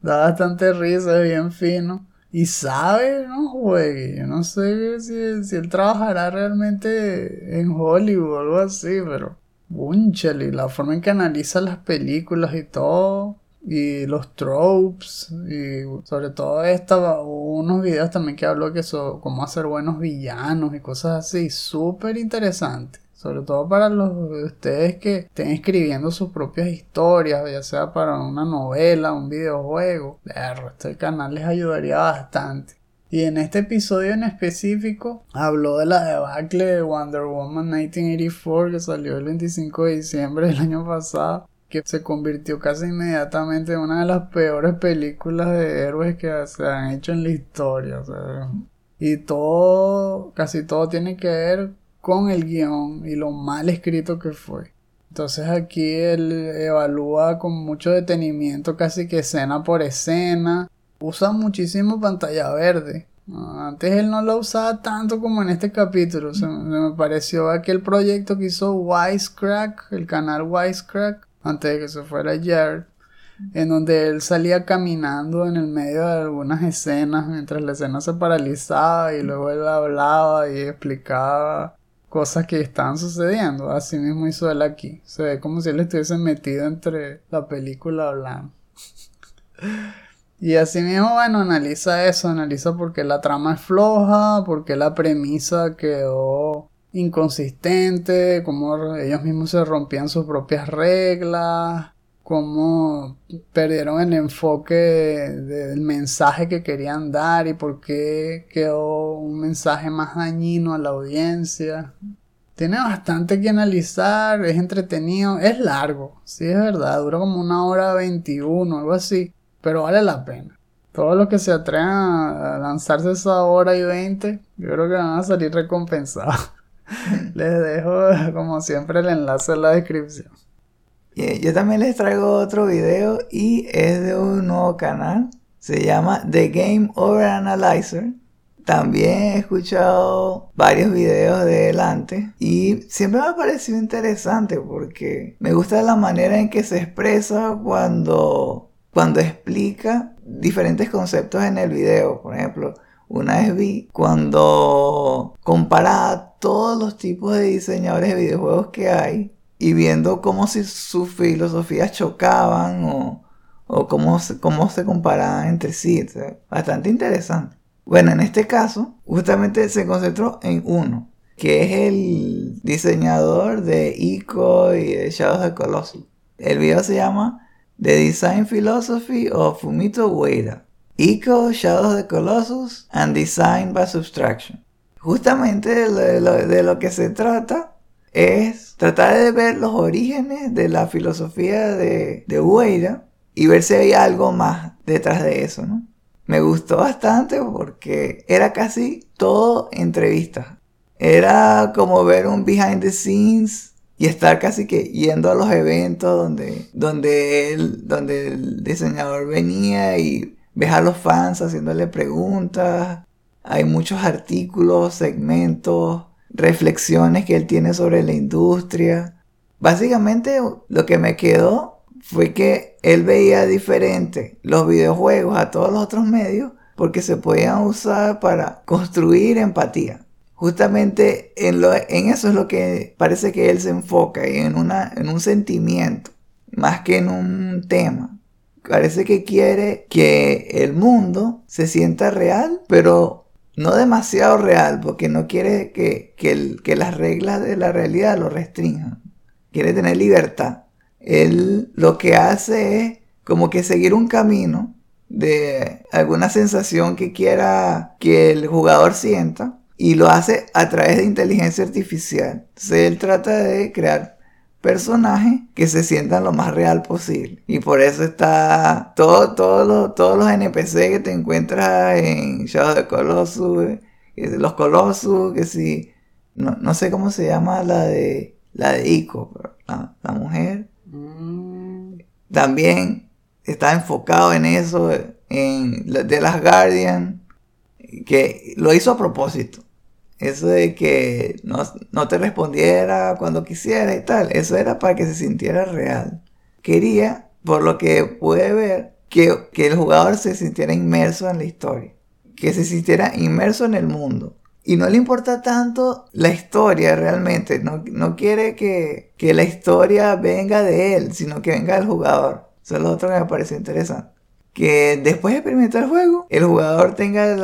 [0.01, 2.07] da bastante risa, es bien fino.
[2.31, 4.17] Y sabe, no juegue.
[4.17, 9.37] Yo no sé si, si él trabajará realmente en Hollywood o algo así, pero.
[9.69, 13.37] Bunchale, la forma en que analiza las películas y todo
[13.67, 19.43] y los tropes y sobre todo esta unos videos también que habló que son cómo
[19.43, 22.99] hacer buenos villanos y cosas así súper interesante.
[23.13, 28.19] Sobre todo para los de ustedes que estén escribiendo sus propias historias ya sea para
[28.19, 32.75] una novela un videojuego este canal les ayudaría bastante.
[33.09, 38.79] Y en este episodio en específico habló de la debacle de Wonder Woman 1984 que
[38.79, 41.47] salió el 25 de diciembre del año pasado
[41.81, 46.65] que se convirtió casi inmediatamente en una de las peores películas de héroes que se
[46.65, 48.01] han hecho en la historia.
[48.97, 54.31] y todo, casi todo tiene que ver con el guion y lo mal escrito que
[54.31, 54.71] fue.
[55.09, 60.69] Entonces aquí él evalúa con mucho detenimiento casi que escena por escena.
[60.99, 63.07] Usa muchísimo pantalla verde.
[63.27, 66.31] Antes él no lo usaba tanto como en este capítulo.
[66.33, 72.33] Me pareció aquel proyecto que hizo Wisecrack, el canal Wisecrack, antes de que se fuera
[72.43, 72.83] Jared,
[73.53, 78.13] en donde él salía caminando en el medio de algunas escenas mientras la escena se
[78.13, 81.77] paralizaba y luego él hablaba y explicaba
[82.09, 83.69] cosas que estaban sucediendo.
[83.69, 85.01] Así mismo hizo él aquí.
[85.05, 88.51] Se ve como si él estuviese metido entre la película hablando.
[90.39, 94.75] y así mismo, bueno, analiza eso, analiza por qué la trama es floja, por qué
[94.75, 101.87] la premisa quedó inconsistente, cómo ellos mismos se rompían sus propias reglas,
[102.23, 103.17] cómo
[103.53, 110.15] perdieron el enfoque del mensaje que querían dar y por qué quedó un mensaje más
[110.15, 111.93] dañino a la audiencia.
[112.55, 117.93] Tiene bastante que analizar, es entretenido, es largo, sí es verdad, dura como una hora
[117.93, 120.57] 21, algo así, pero vale la pena.
[120.93, 125.19] Todos los que se atrevan a lanzarse esa hora y 20, yo creo que van
[125.19, 126.53] a salir recompensados.
[127.33, 130.31] les dejo, como siempre, el enlace en la descripción.
[131.15, 135.29] Yo también les traigo otro video y es de un nuevo canal.
[135.59, 138.13] Se llama The Game Over Analyzer.
[138.65, 145.37] También he escuchado varios videos de él antes y siempre me ha parecido interesante porque
[145.39, 151.69] me gusta la manera en que se expresa cuando, cuando explica diferentes conceptos en el
[151.69, 152.21] video.
[152.21, 152.73] Por ejemplo,
[153.07, 159.73] una vez vi cuando comparaba todos los tipos de diseñadores de videojuegos que hay y
[159.73, 163.23] viendo cómo si sus filosofías chocaban o,
[163.67, 166.05] o cómo, se, cómo se comparaban entre sí.
[166.49, 167.55] bastante interesante.
[167.85, 174.73] Bueno, en este caso, justamente se concentró en uno, que es el diseñador de Ico
[174.73, 176.03] y de Shadows of Colossus.
[176.37, 177.47] El video se llama
[177.81, 180.64] The Design Philosophy of Fumito Ueda.
[180.97, 184.63] Ico, Shadows of Colossus and Design by Subtraction.
[184.99, 187.75] Justamente de lo, de lo, que se trata
[188.11, 193.73] es tratar de ver los orígenes de la filosofía de, de Ueda y ver si
[193.75, 195.83] hay algo más detrás de eso, ¿no?
[196.27, 200.59] me gustó bastante porque era casi todo entrevista.
[200.97, 206.17] Era como ver un behind the scenes y estar casi que yendo a los eventos
[206.17, 213.05] donde, donde, él, donde el diseñador venía y ves a los fans haciéndole preguntas.
[213.43, 219.23] Hay muchos artículos, segmentos, reflexiones que él tiene sobre la industria.
[219.59, 225.83] Básicamente lo que me quedó fue que él veía diferente los videojuegos a todos los
[225.83, 230.05] otros medios porque se podían usar para construir empatía.
[230.33, 234.91] Justamente en, lo, en eso es lo que parece que él se enfoca, en, una,
[234.95, 236.11] en un sentimiento,
[236.51, 238.14] más que en un tema.
[238.67, 245.27] Parece que quiere que el mundo se sienta real, pero no demasiado real, porque no
[245.27, 249.01] quiere que, que, que las reglas de la realidad lo restrinjan.
[249.51, 250.65] Quiere tener libertad
[251.05, 254.75] él lo que hace es como que seguir un camino
[255.07, 261.03] de alguna sensación que quiera que el jugador sienta y lo hace a través de
[261.03, 262.47] inteligencia artificial.
[262.49, 264.14] Entonces él trata de crear
[264.65, 267.43] personajes que se sientan lo más real posible.
[267.45, 272.87] Y por eso está todo, todos los NPC que te encuentras en Shadow of the
[272.87, 273.79] Colossus,
[274.15, 275.91] los Colossus, que si,
[276.33, 279.31] no, sé cómo se llama la de, la de Ico,
[279.67, 280.67] la mujer
[282.31, 283.07] también
[283.43, 284.91] está enfocado en eso,
[285.29, 287.21] en de las Guardian,
[288.07, 289.64] que lo hizo a propósito.
[290.19, 295.15] Eso de que no, te respondiera cuando quisiera y tal, eso era para que se
[295.15, 296.23] sintiera real.
[296.61, 301.43] Quería, por lo que pude ver, que, que el jugador se sintiera inmerso en la
[301.43, 301.93] historia,
[302.35, 307.59] que se sintiera inmerso en el mundo y no le importa tanto la historia realmente.
[307.59, 312.49] No, quiere que, la historia venga de él, sino que venga del jugador.
[312.63, 314.14] Eso es lo otro que me parece interesante.
[314.55, 317.35] Que después de experimentar el juego, el jugador tenga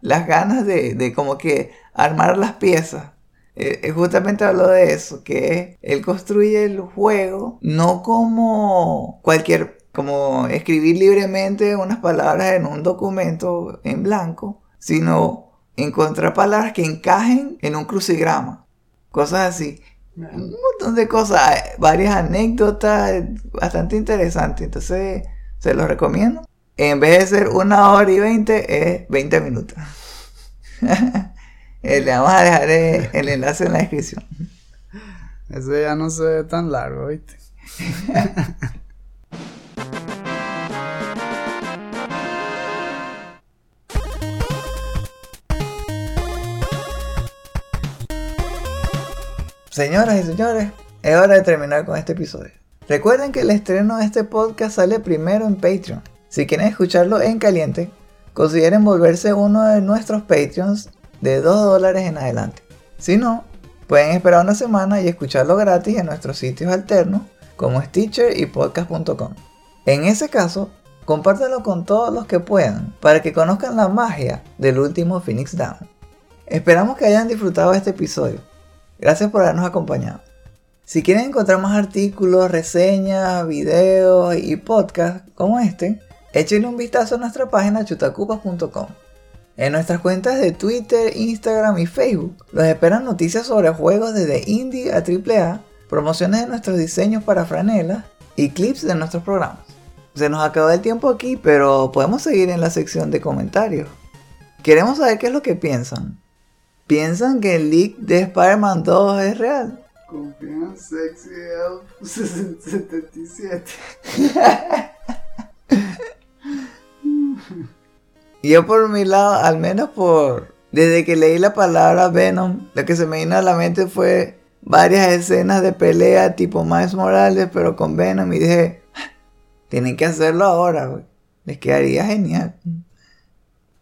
[0.00, 3.12] las ganas de, como que armar las piezas.
[3.56, 10.46] Eh, eh, justamente hablo de eso, que él construye el juego no como cualquier, como
[10.48, 17.76] escribir libremente unas palabras en un documento en blanco, sino encontrar palabras que encajen en
[17.76, 18.66] un crucigrama.
[19.10, 19.82] Cosas así.
[20.16, 21.40] Un montón de cosas,
[21.78, 24.64] varias anécdotas, bastante interesantes.
[24.64, 25.22] Entonces,
[25.66, 26.46] se los recomiendo.
[26.76, 29.76] En vez de ser una hora y veinte, es 20 minutos.
[31.82, 34.24] Eh, le vamos a dejar eh, el enlace en la descripción.
[35.48, 37.36] Ese ya no se ve tan largo, ¿viste?
[49.70, 52.65] Señoras y señores, es hora de terminar con este episodio.
[52.88, 56.02] Recuerden que el estreno de este podcast sale primero en Patreon.
[56.28, 57.90] Si quieren escucharlo en caliente,
[58.32, 62.62] consideren volverse uno de nuestros Patreons de 2 dólares en adelante.
[62.98, 63.44] Si no,
[63.86, 67.22] pueden esperar una semana y escucharlo gratis en nuestros sitios alternos
[67.56, 69.34] como Stitcher y podcast.com.
[69.86, 70.70] En ese caso,
[71.04, 75.88] compártanlo con todos los que puedan para que conozcan la magia del último Phoenix Down.
[76.46, 78.40] Esperamos que hayan disfrutado este episodio
[78.98, 80.20] Gracias por habernos acompañado.
[80.86, 86.00] Si quieren encontrar más artículos, reseñas, videos y podcasts como este,
[86.32, 88.86] échenle un vistazo a nuestra página chutacupas.com.
[89.56, 94.92] En nuestras cuentas de Twitter, Instagram y Facebook los esperan noticias sobre juegos desde indie
[94.92, 98.04] a AAA, promociones de nuestros diseños para franelas
[98.36, 99.66] y clips de nuestros programas.
[100.14, 103.88] Se nos acabó el tiempo aquí, pero podemos seguir en la sección de comentarios.
[104.62, 106.20] Queremos saber qué es lo que piensan.
[106.86, 109.85] ¿Piensan que el leak de Spider-Man 2 es real?
[110.08, 113.64] Confían Sexy Elf 77.
[118.42, 122.94] Yo por mi lado, al menos por, desde que leí la palabra Venom, lo que
[122.94, 127.74] se me vino a la mente fue varias escenas de pelea tipo Miles Morales, pero
[127.74, 128.32] con Venom.
[128.32, 128.82] Y dije,
[129.68, 131.04] tienen que hacerlo ahora, güey.
[131.44, 132.56] Les quedaría genial.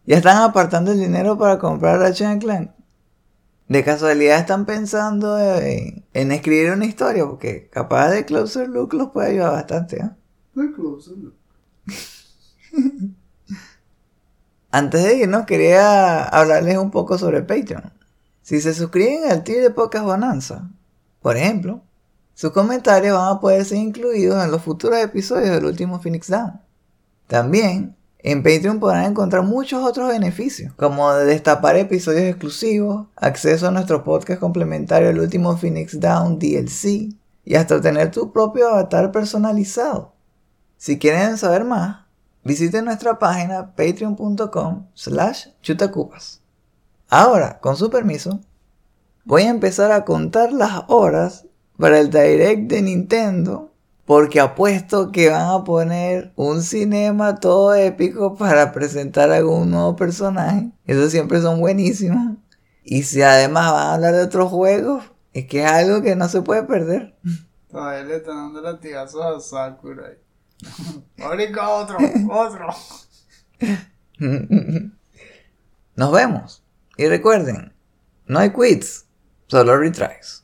[0.07, 2.71] Ya están apartando el dinero para comprar Ratchet Clank.
[3.69, 9.11] De casualidad están pensando en, en, escribir una historia, porque capaz de Closer Look los
[9.11, 10.01] puede ayudar bastante.
[10.01, 10.11] ¿eh?
[10.75, 11.35] Closer Look.
[14.71, 17.93] Antes de irnos, quería hablarles un poco sobre Patreon.
[18.43, 20.69] Si se suscriben al tier de Podcast Bonanza,
[21.23, 21.81] por ejemplo,
[22.35, 26.61] sus comentarios van a poder ser incluidos en los futuros episodios del último Phoenix Down.
[27.29, 27.97] También,
[28.27, 34.41] en Patreon podrán encontrar muchos otros beneficios, como destapar episodios exclusivos, acceso a nuestro podcast
[34.41, 37.15] complementario El último Phoenix Down DLC
[37.45, 40.15] y hasta obtener tu propio avatar personalizado.
[40.79, 42.07] Si quieren saber más,
[42.43, 46.41] visiten nuestra página patreon.com slash chutacupas.
[47.11, 48.41] Ahora, con su permiso,
[49.27, 51.45] voy a empezar a contar las horas
[51.79, 53.74] para el direct de Nintendo
[54.07, 60.71] porque apuesto que van a poner un cinema todo épico para presentar algún nuevo personaje.
[60.87, 62.37] Esos siempre son buenísimos.
[62.83, 66.29] Y si además van a hablar de otros juegos, es que es algo que no
[66.29, 67.17] se puede perder.
[67.71, 70.19] Todavía le están dando latigazos a Sakurai.
[71.19, 71.99] Ahorita otro,
[72.31, 72.69] otro.
[75.97, 76.63] Nos vemos.
[76.97, 77.73] Y recuerden,
[78.27, 79.07] no hay quits,
[79.47, 80.44] solo retries.